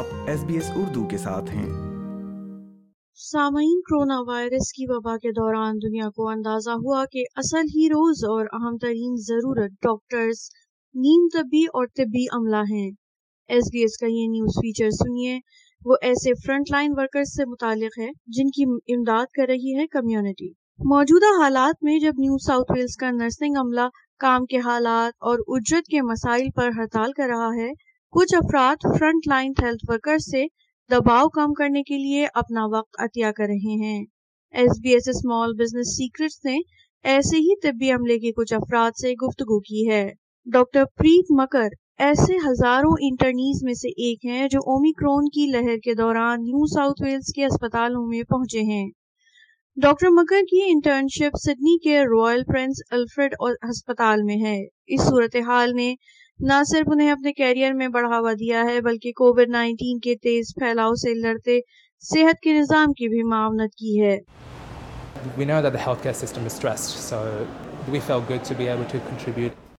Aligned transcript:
آپ 0.00 0.06
S 0.26 0.44
B 0.44 0.54
S 0.54 0.70
Urdu 0.76 1.04
کے 1.04 1.18
ساتھ 1.18 1.50
ہیں۔ 1.50 1.68
سامعین، 3.14 3.80
کرونا 3.80 4.20
وائرس 4.20 4.72
کی 4.72 4.84
وبا 4.88 5.16
کے 5.16 5.30
دوران 5.30 5.76
دنیا 5.76 6.10
کو 6.10 6.28
اندازہ 6.28 6.70
ہوا 6.70 7.04
کہ 7.12 7.24
اصل 7.36 7.58
ہیروز 7.58 8.24
اور 8.24 8.46
اہم 8.52 8.76
ترین 8.76 9.14
ضرورت 9.16 9.70
ڈاکٹرز، 9.70 10.50
نیم 10.94 11.28
طبی 11.32 11.64
اور 11.64 11.86
طبی 11.96 12.24
عملہ 12.32 12.56
ہیں۔ 12.56 12.90
ایس 13.48 13.64
بی 13.72 13.80
ایس 13.80 13.96
کا 13.96 14.06
یہ 14.06 14.28
نیوز 14.28 14.50
فیچر 14.56 14.90
سنیے، 14.90 15.38
وہ 15.84 15.96
ایسے 16.02 16.30
فرنٹ 16.46 16.70
لائن 16.70 16.92
ورکرز 16.96 17.28
سے 17.36 17.44
متعلق 17.44 17.98
ہے 17.98 18.08
جن 18.26 18.50
کی 18.50 18.94
امداد 18.94 19.26
کر 19.34 19.44
رہی 19.48 19.76
ہے 19.76 19.86
کمیونٹی۔ 19.86 20.48
موجودہ 20.78 21.42
حالات 21.42 21.74
میں 21.82 21.98
جب 21.98 22.12
نیو 22.18 22.38
ساؤتھ 22.38 22.72
ویلز 22.76 22.96
کا 22.96 23.10
نرسنگ 23.10 23.56
عملہ، 23.60 23.88
کام 24.18 24.44
کے 24.44 24.58
حالات 24.58 25.16
اور 25.20 25.38
اجرت 25.46 25.84
کے 25.84 26.02
مسائل 26.02 26.46
پر 26.56 26.70
ہڑتال 26.76 27.12
کر 27.12 27.26
رہا 27.28 27.50
ہے 27.56 27.89
کچھ 28.12 28.34
افراد 28.34 28.76
فرنٹ 28.98 29.26
لائن 29.26 29.52
ہیلتھ 29.62 29.84
ورکر 29.88 30.18
سے 30.18 30.44
دباؤ 30.90 31.28
کم 31.28 31.52
کرنے 31.52 31.82
کے 31.82 31.98
لیے 31.98 32.26
اپنا 32.34 32.64
وقت 32.72 32.96
عطیہ 32.98 33.26
کر 33.36 33.44
رہے 33.44 33.74
ہیں۔ 33.82 34.04
S 34.54 34.80
B 34.82 34.92
S 34.92 35.08
small 35.08 35.52
business 35.54 35.96
secrets 35.96 36.44
نے 36.44 36.56
ایسے 37.04 37.36
ہی 37.36 37.54
طبی 37.60 37.90
عملے 37.92 38.18
کے 38.18 38.32
کچھ 38.32 38.54
افراد 38.54 38.98
سے 38.98 39.12
گفتگو 39.12 39.60
کی 39.60 39.88
ہے۔ 39.90 40.02
ڈاکٹر 40.46 40.84
پریت 40.96 41.30
مکر 41.30 41.68
ایسے 41.98 42.36
ہزاروں 42.46 42.92
انٹرنیز 43.00 43.62
میں 43.62 43.74
سے 43.74 43.88
ایک 43.88 44.24
ہیں 44.24 44.48
جو 44.48 44.58
اومیکرون 44.66 45.28
کی 45.28 45.46
لہر 45.46 45.78
کے 45.78 45.94
دوران 45.94 46.42
نیو 46.42 46.66
ساؤتھ 46.66 47.02
ویلز 47.02 47.32
کے 47.34 47.44
اسپتالوں 47.46 48.06
میں 48.06 48.22
پہنچے 48.22 48.60
ہیں۔ 48.60 48.86
ڈاکٹر 49.76 50.08
مکر 50.10 50.40
کی 50.50 50.60
انٹرنشپ 50.66 51.36
سڈنی 51.44 51.78
کے 51.78 52.00
رائل 52.04 52.42
پرنس 52.44 52.82
الفریڈ 52.90 53.34
ہسپتال 53.70 54.22
میں 54.22 54.36
ہے۔ 54.36 54.58
اس 54.86 55.00
صورتحال 55.00 55.72
نے 55.74 55.94
نہ 56.42 56.52
صرف 56.66 56.88
انہیں 56.92 57.10
اپنے 57.10 57.32
کیریئر 57.32 57.72
میں 57.72 57.88
بڑھاوا 57.88 58.32
دیا 58.32 58.64
ہے 58.64 58.80
بلکہ 58.80 59.12
کووڈ 59.12 59.48
نائنٹین 59.48 59.98
کے 59.98 60.14
تیز 60.14 60.44
پھیلاؤ 60.54 60.94
سے 60.94 61.14
لڑتے 61.14 61.58
صحت 61.98 62.40
کے 62.40 62.52
نظام 62.52 62.92
کی 62.92 63.08
بھی 63.08 63.22
معاونت 63.22 63.74
کی 63.74 64.00
ہے۔ 64.02 64.18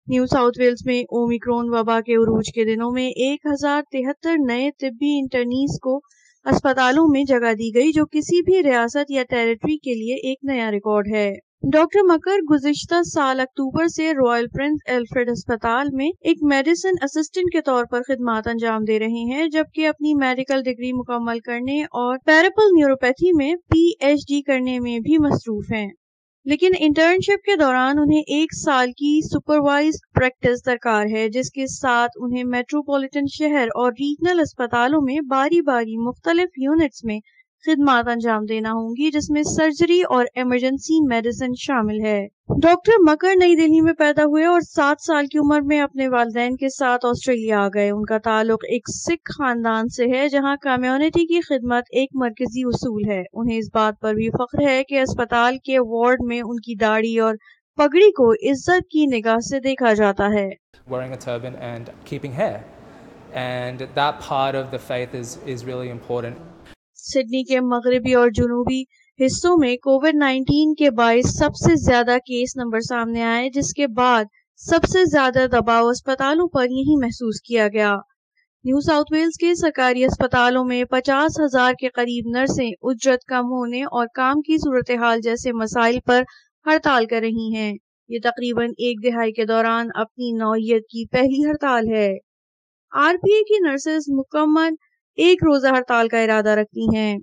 نیو 0.08 0.25
ساؤتھ 0.25 0.59
ویلز 0.59 0.85
میں 0.85 1.02
اومیکرون 1.02 1.69
وبا 1.69 2.02
کے 2.02 2.13
عروج 2.13 2.53
کے 2.53 2.66
دنوں 2.66 2.91
میں 2.91 3.07
ایک 3.07 3.45
ہزار 3.53 3.81
تہتر 3.91 4.35
نئے 4.47 4.69
طبی 4.72 5.19
انٹرنیز 5.19 5.80
کو 5.80 6.00
اسپتالوں 6.45 7.07
میں 7.07 7.23
جگہ 7.23 7.53
دی 7.53 7.75
گئی 7.75 7.91
جو 7.91 8.05
کسی 8.05 8.41
بھی 8.41 8.63
ریاست 8.63 9.11
یا 9.11 9.23
ٹیریٹری 9.30 9.78
کے 9.78 9.94
لیے 9.94 10.16
ایک 10.16 10.38
نیا 10.44 10.72
ریکارڈ 10.72 11.07
ہے۔ 11.13 11.50
ڈاکٹر 11.63 11.99
مکر 12.03 12.39
گزشتہ 12.51 13.01
سال 13.03 13.39
اکتوبر 13.39 13.87
سے 13.87 14.11
رائل 14.13 14.45
پرنس 14.47 14.79
ایلفریڈ 14.85 15.29
اسپتال 15.29 15.87
میں 15.93 16.09
ایک 16.21 16.37
میڈیسن 16.41 16.95
اسسٹنٹ 17.01 17.51
کے 17.53 17.61
طور 17.61 17.85
پر 17.91 18.01
خدمات 18.07 18.47
انجام 18.47 18.83
دے 18.83 18.97
رہے 18.99 19.23
ہیں، 19.31 19.47
جبکہ 19.47 19.87
اپنی 19.87 20.13
میڈیکل 20.13 20.63
ڈگری 20.63 20.91
مکمل 20.93 21.39
کرنے 21.39 21.81
اور 21.83 22.17
پیرپل 22.25 22.73
نیوروپیتھی 22.73 23.33
میں 23.33 23.55
پی 23.55 23.87
ایچ 23.99 24.19
ڈی 24.19 24.41
کرنے 24.41 24.79
میں 24.79 24.99
بھی 24.99 25.17
مصروف 25.17 25.71
ہیں۔ 25.73 25.87
لیکن 26.45 26.71
انٹرنشپ 26.79 27.43
کے 27.45 27.55
دوران 27.55 27.99
انہیں 27.99 28.23
ایک 28.27 28.53
سال 28.53 28.91
کی 28.91 29.19
سپروائز 29.27 29.95
پریکٹس 30.15 30.65
درکار 30.65 31.05
ہے، 31.05 31.27
جس 31.29 31.51
کے 31.51 31.67
ساتھ 31.67 32.11
انہیں 32.15 32.43
میٹروپولیٹن 32.43 33.27
شہر 33.33 33.67
اور 33.75 33.91
ریجنل 33.91 34.39
اسپتالوں 34.39 35.01
میں 35.01 35.19
باری 35.29 35.61
باری 35.61 35.97
مختلف 35.97 36.57
یونٹس 36.57 37.03
میں 37.03 37.19
خدمات 37.65 38.07
انجام 38.07 38.45
دینا 38.45 38.71
ہوں 38.71 38.89
گی 38.89 39.11
جس 39.11 39.29
میں 39.29 39.43
سرجری 39.43 40.01
اور 40.01 40.25
ایمرجنسی 40.35 41.07
میڈیسن 41.07 41.47
شامل 41.57 42.01
ہے۔ 42.05 42.27
ڈاکٹر 42.61 42.91
مکر 42.99 43.27
نئی 43.35 43.55
دہلی 43.55 43.81
میں 43.81 43.93
پیدا 43.93 44.23
ہوئے 44.23 44.45
اور 44.45 44.61
سات 44.61 44.97
سال 45.01 45.25
کی 45.25 45.37
عمر 45.37 45.61
میں 45.61 45.81
اپنے 45.81 46.07
والدین 46.07 46.55
کے 46.55 46.69
ساتھ 46.69 47.05
آسٹریلیا 47.05 47.59
آ 47.59 47.67
گئے۔ 47.67 47.89
ان 47.89 48.05
کا 48.05 48.17
تعلق 48.17 48.59
ایک 48.63 48.89
سکھ 48.89 49.31
خاندان 49.37 49.87
سے 49.87 50.05
ہے 50.05 50.29
جہاں 50.29 50.55
کمیونٹی 50.55 51.25
کی 51.25 51.41
خدمت 51.41 51.83
ایک 51.91 52.09
مرکزی 52.13 52.61
اصول 52.65 53.01
ہے۔ 53.09 53.23
انہیں 53.33 53.57
اس 53.57 53.69
بات 53.73 54.00
پر 54.01 54.13
بھی 54.13 54.29
فخر 54.29 54.67
ہے 54.67 54.83
کہ 54.83 55.01
اسپتال 55.01 55.57
کے 55.57 55.79
وارڈ 55.79 56.17
میں 56.21 56.41
ان 56.41 56.55
کی 56.55 56.75
داڑھی 56.75 57.19
اور 57.19 57.35
پگڑی 57.75 58.11
کو 58.11 58.33
عزت 58.33 58.89
کی 58.89 59.05
نگاہ 59.05 59.39
سے 59.39 59.59
دیکھا 59.59 59.94
جاتا 59.94 60.27
ہے۔ 60.27 60.50
And 63.35 63.81
that 63.81 64.13
part 64.29 64.55
of 64.55 64.66
the 64.71 64.79
faith 64.91 65.13
is, 65.16 65.29
is 65.47 65.69
really 65.69 65.89
important. 65.89 66.33
Sydney 67.03 67.44
کے 67.44 67.59
مغربی 67.62 68.13
اور 68.13 68.29
جنوبی 68.29 68.84
حصوں 69.25 69.57
میں 69.57 69.75
کووڈ 69.75 70.16
نائنٹین 70.16 70.73
کے 70.73 70.91
باعث 70.91 71.38
سب 71.38 71.56
سے 71.56 71.75
زیادہ 71.75 72.17
کیس 72.25 72.56
نمبر 72.56 72.79
سامنے 72.79 73.23
آئے، 73.23 73.50
جس 73.50 73.73
کے 73.73 73.88
بعد 73.88 74.25
سب 74.56 74.84
سے 74.84 75.06
زیادہ 75.06 75.45
دباؤ 75.51 75.88
اسپتالوں 75.88 76.47
پر 76.47 76.63
یہی 76.63 77.00
محسوس 77.01 77.41
کیا 77.41 77.67
گیا۔ 77.67 77.95
نیو 78.63 78.79
ساؤتھ 78.79 79.13
ویلز 79.13 79.38
کے 79.39 79.56
سرکاری 79.56 80.06
اسپتالوں 80.06 80.66
میں 80.66 80.84
پچاس 80.84 81.39
ہزار 81.39 81.73
کے 81.79 81.89
قریب 81.89 82.25
نرسیں 82.35 82.69
اجرت 82.81 83.23
کم 83.23 83.45
ہونے 83.45 83.83
اور 83.83 84.07
کام 84.13 84.41
کی 84.41 84.57
صورتحال 84.57 85.19
جیسے 85.22 85.51
مسائل 85.53 86.00
پر 86.06 86.23
ہڑتال 86.66 87.06
کر 87.06 87.19
رہی 87.22 87.56
ہیں۔ 87.56 87.73
یہ 88.09 88.19
تقریباً 88.23 88.69
ایک 88.69 89.03
دہائی 89.03 89.31
کے 89.31 89.45
دوران 89.45 89.88
اپنی 89.95 90.31
نوعیت 90.31 90.83
کی 90.83 91.06
پہلی 91.06 91.45
ہڑتال 91.45 91.88
ہے۔ 91.95 92.12
آر 92.91 93.16
پی 93.16 93.33
اے 93.33 93.44
کی 93.44 93.69
نرسز 93.69 94.03
مکمل 94.07 94.73
ایک 95.17 95.44
روزہ 95.45 95.73
ہڑتال 95.75 96.07
کا 96.07 96.19
ارادہ 96.23 96.55
رکھتی 96.59 96.88
ہیں 96.95 97.17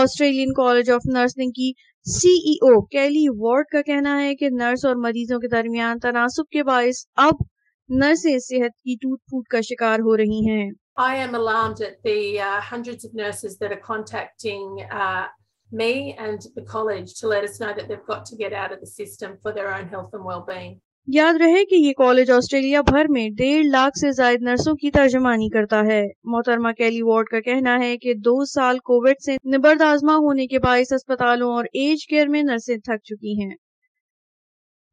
آسٹریلین 0.00 0.52
کالج 0.56 0.90
آف 0.90 1.06
نرسنگ 1.14 1.50
کی 1.56 1.72
سی 2.06 2.32
ای 2.44 2.54
او 2.66 2.80
کیلی 2.92 3.26
وارڈ 3.38 3.66
کا 3.72 3.82
کہنا 3.86 4.20
ہے 4.20 4.34
کہ 4.36 4.48
نرس 4.52 4.84
اور 4.84 4.94
مریضوں 5.02 5.38
کے 5.40 5.48
درمیان 5.48 5.98
تناسب 6.02 6.48
کے 6.52 6.62
باعث 6.64 7.04
اب 7.24 7.42
نرسیں 7.90 8.38
صحت 8.38 8.80
کی 8.84 8.96
ٹوٹ 9.02 9.18
پھوٹ 9.30 9.48
کا 9.48 9.60
شکار 9.70 10.00
ہو 10.06 10.16
رہی 10.16 10.46
ہیں 10.48 10.70
I 10.96 11.16
am 11.16 11.34
alarmed 11.34 11.80
at 11.80 12.02
the 12.02 12.38
uh, 12.38 12.60
hundreds 12.62 13.04
of 13.04 13.14
nurses 13.14 13.56
that 13.58 13.72
are 13.72 13.80
contacting 13.84 14.82
uh, 14.92 15.26
me 15.70 16.14
and 16.18 16.46
the 16.54 16.62
college 16.62 17.14
to 17.20 17.28
let 17.28 17.44
us 17.44 17.58
know 17.60 17.72
that 17.72 17.88
they've 17.88 18.06
got 18.06 18.26
to 18.26 18.36
get 18.36 18.52
out 18.54 18.72
of 18.72 18.80
the 18.80 18.86
system 18.88 19.38
for 19.40 19.52
their 19.52 19.74
own 19.74 19.88
health 19.88 20.10
and 20.12 20.24
well-being. 20.24 20.80
یاد 21.06 21.34
رہے 21.34 21.64
کہ 21.64 21.74
یہ 21.74 21.92
college 21.92 22.30
Australia 22.30 22.80
بھر 22.82 23.06
میں 23.08 23.28
ڈیڑھ 23.28 23.66
لاکھ 23.66 23.98
سے 23.98 24.10
زائد 24.12 24.42
نرسوں 24.42 24.74
کی 24.74 24.90
ترجمانی 24.90 25.48
کرتا 25.48 25.80
ہے۔ 25.80 26.02
محترمہ 26.24 26.70
کیلی 26.72 27.02
وارڈ 27.02 27.28
کا 27.28 27.40
کہنا 27.40 27.78
ہے 27.80 27.96
کہ 27.98 28.14
دو 28.14 28.44
سال 28.44 28.78
کووڈ 28.78 29.20
سے 29.24 29.36
نبرد 29.56 29.82
آزما 29.82 30.14
ہونے 30.16 30.46
کے 30.46 30.58
باعث 30.58 30.92
اسپتالوں 30.92 31.52
اور 31.52 31.64
ایج 31.64 32.06
کیئر 32.06 32.26
میں 32.26 32.42
نرسیں 32.42 32.76
تھک 32.76 33.02
چکی 33.04 33.42
ہیں۔ 33.42 33.54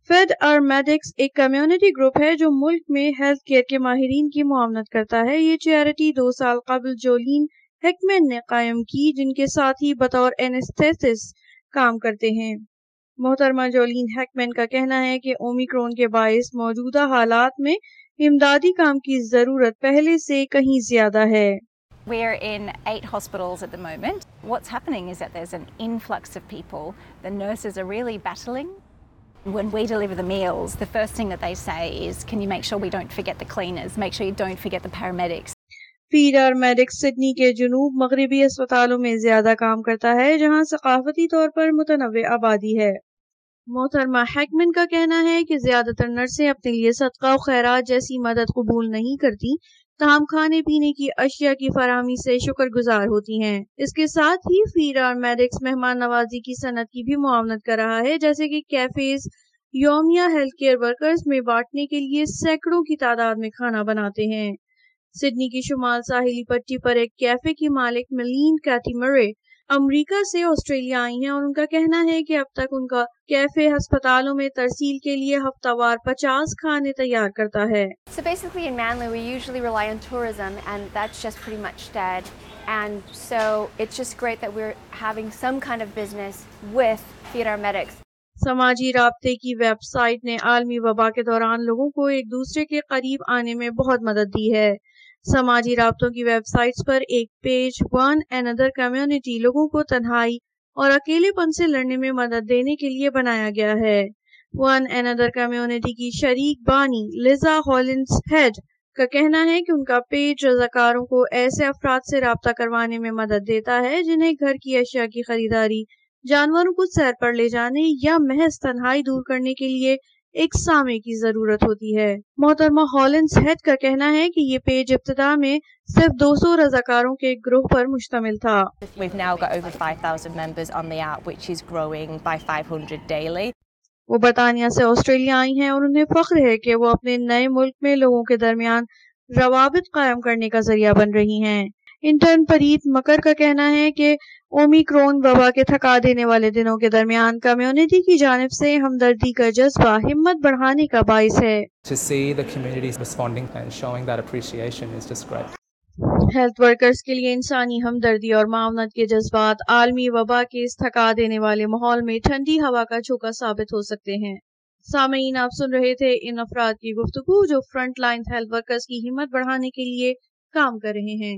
فیڈ 0.09 0.31
میڈکس 0.63 1.13
ایک 1.17 1.33
کمیونٹی 1.35 1.89
گروپ 1.97 2.17
ہے 2.21 2.35
جو 2.35 2.49
ملک 2.51 2.83
میں 2.89 3.11
ہیلتھ 3.19 3.43
کیئر 3.43 3.61
کے 3.69 3.79
ماہرین 3.79 4.29
کی 4.29 4.43
معاونت 4.43 4.89
کرتا 4.89 5.21
ہے۔ 5.29 5.37
یہ 5.37 5.57
چیریٹی 5.57 6.11
دو 6.11 6.31
سال 6.31 6.57
قبل 6.65 6.93
جولین 7.01 7.45
ہیکمین 7.83 8.27
نے 8.29 8.39
قائم 8.47 8.83
کی، 8.83 9.11
جن 9.13 9.33
کے 9.33 9.45
ساتھ 9.45 9.83
ہی 9.83 9.93
بطور 9.93 10.31
اینستھیسس 10.37 11.33
کام 11.73 11.97
کرتے 11.97 12.29
ہیں۔ 12.29 12.55
محترمہ 13.19 13.61
جولین 13.73 14.05
ہیکمن 14.17 14.53
کا 14.53 14.65
کہنا 14.65 15.05
ہے 15.05 15.19
کہ 15.19 15.33
اومیکرون 15.39 15.93
کے 15.93 16.07
باعث 16.07 16.55
موجودہ 16.55 16.99
حالات 16.99 17.59
میں 17.59 17.75
امدادی 18.19 18.73
کام 18.73 18.99
کی 18.99 19.27
ضرورت 19.27 19.79
پہلے 19.79 20.17
سے 20.17 20.45
کہیں 20.45 20.79
زیادہ 20.79 21.27
ہے۔ 21.27 21.57
جنوب 37.53 38.03
مغربی 38.03 38.43
اسپتالوں 38.43 38.99
میں 38.99 39.15
زیادہ 39.15 39.53
کام 39.59 39.81
کرتا 39.81 40.15
ہے 40.15 40.37
جہاں 40.37 40.63
ثقافتی 40.63 41.27
طور 41.27 41.49
پر 41.55 41.71
متنوع 41.71 42.33
آبادی 42.33 42.79
ہے۔ 42.79 43.08
محترمہ 43.69 44.17
ہیکمن 44.35 44.71
کا 44.71 44.85
کہنا 44.85 45.21
ہے 45.23 45.43
کہ 45.43 45.57
زیادہ 45.57 45.91
تر 45.97 46.07
نرسیں 46.07 46.49
اپنے 46.49 46.71
لیے 46.71 46.91
صدقہ 46.91 47.33
و 47.33 47.37
خیرات 47.37 47.87
جیسی 47.87 48.17
مدد 48.17 48.53
قبول 48.55 48.89
نہیں 48.91 49.17
کرتی، 49.17 49.55
تاہم 49.99 50.25
کھانے 50.25 50.61
پینے 50.61 50.91
کی 50.93 51.07
اشیاء 51.17 51.53
کی 51.53 51.67
فراہمی 51.75 52.15
سے 52.15 52.37
شکر 52.39 52.67
گزار 52.67 53.01
ہوتی 53.01 53.41
ہیں۔ 53.43 53.63
اس 53.77 53.93
کے 53.93 54.07
ساتھ 54.07 54.47
ہی 54.47 54.61
فیر 54.69 55.01
اور 55.01 55.15
میڈکس 55.15 55.61
مہمان 55.61 55.99
نوازی 55.99 56.39
کی 56.39 56.53
صنعت 56.61 56.89
کی 56.91 57.03
بھی 57.03 57.15
معاونت 57.15 57.63
کر 57.63 57.77
رہا 57.77 57.99
ہے، 57.99 58.17
جیسے 58.17 58.47
کہ 58.47 58.61
کیفیز، 58.69 59.27
یومیہ 59.73 60.21
ہیلتھ 60.21 60.55
کیئر 60.55 60.75
ورکرز 60.79 61.21
میں 61.25 61.41
بانٹنے 61.41 61.85
کے 61.85 61.99
لیے 61.99 62.25
سینکڑوں 62.25 62.81
کی 62.81 62.97
تعداد 62.97 63.35
میں 63.37 63.49
کھانا 63.49 63.83
بناتے 63.83 64.25
ہیں۔ 64.35 64.51
سڈنی 65.15 65.49
کی 65.49 65.61
شمال 65.61 66.01
ساحلی 66.01 66.43
پٹی 66.43 66.77
پر 66.77 66.95
ایک 66.95 67.15
کیفے 67.15 67.53
کی 67.53 67.69
مالک 67.69 68.05
ملین 68.11 68.55
کیٹی 68.63 68.97
مرے 68.99 69.27
امریکہ 69.69 70.21
سے 70.23 70.41
آسٹریلیا 70.43 71.01
آئی 71.03 71.15
ہیں 71.15 71.29
اور 71.29 71.43
ان 71.43 71.51
کا 71.53 71.65
کہنا 71.71 72.01
ہے 72.03 72.21
کہ 72.23 72.37
اب 72.37 72.45
تک 72.53 72.71
ان 72.71 72.85
کا 72.87 73.03
کیفے 73.27 73.67
ہسپتالوں 73.69 74.33
میں 74.35 74.47
ترسیل 74.55 74.97
کے 75.03 75.15
لیے 75.15 75.37
ہفتہ 75.37 75.73
وار 75.79 75.97
پچاس 76.05 76.55
کھانے 76.61 76.93
تیار 76.97 77.29
کرتا 77.35 77.65
ہے۔ 77.71 77.83
So 78.15 78.23
basically 78.27 78.65
in 78.69 78.79
Manly 78.79 79.09
we 79.11 79.21
usually 79.35 79.61
rely 79.65 79.85
on 79.91 80.01
tourism 80.05 80.57
and 80.73 80.97
that's 80.97 81.21
just 81.25 81.43
pretty 81.45 81.61
much 81.67 81.85
dead. 81.93 82.31
And 82.77 83.13
so 83.19 83.43
it's 83.77 83.97
just 83.97 84.17
great 84.17 84.41
that 84.41 84.57
we're 84.57 84.73
having 85.03 85.31
some 85.37 85.61
kind 85.67 85.87
of 85.87 85.95
business 85.95 86.43
with 86.73 87.05
Our 87.45 87.57
Medics. 87.57 88.01
سماجی 88.35 88.91
رابطے 88.93 89.35
کی 89.35 89.55
ویب 89.55 89.81
سائٹ 89.81 90.23
نے 90.23 90.37
عالمی 90.41 90.79
وبا 90.79 91.09
کے 91.09 91.23
دوران 91.23 91.65
لوگوں 91.65 91.89
کو 91.91 92.05
ایک 92.05 92.31
دوسرے 92.31 92.65
کے 92.65 92.79
قریب 92.89 93.19
آنے 93.27 93.53
میں 93.53 93.69
بہت 93.79 93.99
مدد 94.01 94.35
دی 94.35 94.53
ہے۔ 94.53 94.69
سماجی 95.25 95.75
رابطوں 95.75 96.09
کی 96.09 96.23
ویب 96.23 96.45
سائٹس 96.47 96.85
پر 96.87 97.01
ایک 97.07 97.29
page 97.41 97.81
one 97.91 98.19
N 98.29 98.47
other 98.47 98.69
community 98.75 99.37
لوگوں 99.39 99.67
کو 99.67 99.83
تنہائی 99.83 100.37
اور 100.77 100.91
اکیلے 100.91 101.31
پن 101.31 101.51
سے 101.51 101.67
لڑنے 101.67 101.97
میں 101.97 102.11
مدد 102.11 102.49
دینے 102.49 102.75
کے 102.75 102.89
لیے 102.89 103.09
بنایا 103.09 103.49
گیا 103.55 103.73
ہے۔ 103.81 104.01
ون 104.53 104.85
این 104.91 105.07
ادر 105.07 105.29
کمیونٹی 105.29 105.93
کی 105.93 106.09
شریک 106.19 106.61
بانی 106.67 107.03
لیزا 107.23 107.57
ہالنس 107.67 108.19
ہیڈ 108.31 108.53
کا 108.97 109.05
کہنا 109.05 109.45
ہے 109.45 109.59
کہ 109.61 109.71
ان 109.71 109.83
کا 109.83 109.99
پیج 110.09 110.45
رضاکاروں 110.45 111.05
کو 111.05 111.23
ایسے 111.31 111.65
افراد 111.65 111.99
سے 112.11 112.21
رابطہ 112.21 112.49
کروانے 112.57 112.99
میں 112.99 113.11
مدد 113.11 113.47
دیتا 113.47 113.81
ہے 113.81 114.01
جنہیں 114.03 114.31
گھر 114.31 114.53
کی 114.63 114.77
اشیاء 114.77 115.05
کی 115.05 115.21
خریداری، 115.21 115.83
جانوروں 116.25 116.73
کو 116.73 116.85
سیر 116.85 117.11
پر 117.21 117.33
لے 117.33 117.49
جانے 117.49 117.83
یا 118.03 118.17
محض 118.21 118.59
تنہائی 118.59 119.01
دور 119.01 119.21
کرنے 119.23 119.53
کے 119.53 119.67
لیے 119.67 119.95
ایک 120.33 120.55
سامے 120.57 120.99
کی 120.99 121.19
ضرورت 121.19 121.63
ہوتی 121.63 121.97
ہے۔ 121.97 122.17
محترمہ 122.37 122.81
ہالنس 122.81 123.37
ہیڈ 123.37 123.57
کا 123.63 123.75
کہنا 123.75 124.13
ہے 124.13 124.29
کہ 124.29 124.39
یہ 124.39 124.57
پیج 124.65 124.93
ابتدا 124.93 125.35
میں 125.35 125.59
صرف 125.95 126.11
دو 126.19 126.35
سو 126.35 126.57
رضاکاروں 126.57 127.15
کے 127.15 127.35
گروہ 127.45 127.63
پر 127.63 127.85
مشتمل 127.85 128.37
تھا۔ 128.37 128.63
وہ 134.07 134.17
برطانیہ 134.17 134.69
سے 134.69 134.83
آسٹریلیا 134.83 135.39
آئی 135.39 135.59
ہیں 135.59 135.69
اور 135.69 135.81
انہیں 135.81 136.05
فخر 136.05 136.37
ہے 136.37 136.57
کہ 136.57 136.75
وہ 136.75 136.89
اپنے 136.89 137.17
نئے 137.17 137.47
ملک 137.47 137.73
میں 137.81 137.95
لوگوں 137.95 138.23
کے 138.23 138.37
درمیان 138.37 138.83
روابط 139.41 139.91
قائم 139.93 140.21
کرنے 140.21 140.49
کا 140.49 140.59
ذریعہ 140.59 140.93
بن 140.93 141.09
رہی 141.13 141.43
ہیں۔ 141.43 141.69
انٹرن 142.01 142.45
پریت 142.45 142.87
مکر 142.87 143.17
کا 143.23 143.33
کہنا 143.33 143.71
ہے 143.71 143.91
کہ 143.91 144.15
اومیکرون 144.51 145.15
وبا 145.23 145.49
کے 145.51 145.63
تھکا 145.63 145.97
دینے 146.03 146.25
والے 146.25 146.49
دنوں 146.49 146.77
کے 146.77 146.89
درمیان 146.89 147.39
کمیونٹی 147.39 148.01
کی 148.01 148.17
جانب 148.17 148.51
سے 148.51 148.75
ہمدردی 148.77 149.33
کا 149.33 149.49
جذبہ 149.49 149.97
ہمت 150.03 150.35
بڑھانے 150.43 150.87
کا 150.87 151.01
باعث 151.01 151.43
ہے۔ 151.43 151.63
ہیلتھ 156.35 156.61
ورکرز 156.61 157.03
کے 157.03 157.13
لیے 157.13 157.33
انسانی 157.33 157.81
ہمدردی 157.83 158.33
اور 158.33 158.45
معاونت 158.45 158.93
کے 158.93 159.05
جذبات 159.05 159.55
عالمی 159.67 160.09
وبا 160.09 160.43
کے 160.43 160.63
اس 160.63 160.77
تھکا 160.77 161.11
دینے 161.17 161.39
والے 161.39 161.65
ماحول 161.65 162.01
میں 162.01 162.19
ٹھنڈی 162.19 162.59
ہوا 162.59 162.83
کا 162.83 162.99
جھوکا 162.99 163.31
ثابت 163.31 163.73
ہو 163.73 163.81
سکتے 163.81 164.27
ہیں۔ 164.27 164.35
سامعین 164.91 165.37
آپ 165.37 165.49
سن 165.57 165.73
رہے 165.73 165.95
تھے 165.95 166.29
ان 166.29 166.39
افراد 166.39 166.73
کی 166.73 166.91
گفتگو 166.91 167.45
جو 167.45 167.59
فرنٹ 167.73 167.99
لائن 167.99 168.21
ہیلتھ 168.33 168.53
ورکرز 168.53 168.87
کی 168.87 169.09
ہمت 169.09 169.29
بڑھانے 169.31 169.69
کے 169.69 169.83
لیے 169.83 170.13
کام 170.53 170.79
کر 170.79 170.89
رہے 170.89 171.25
ہیں۔ 171.25 171.37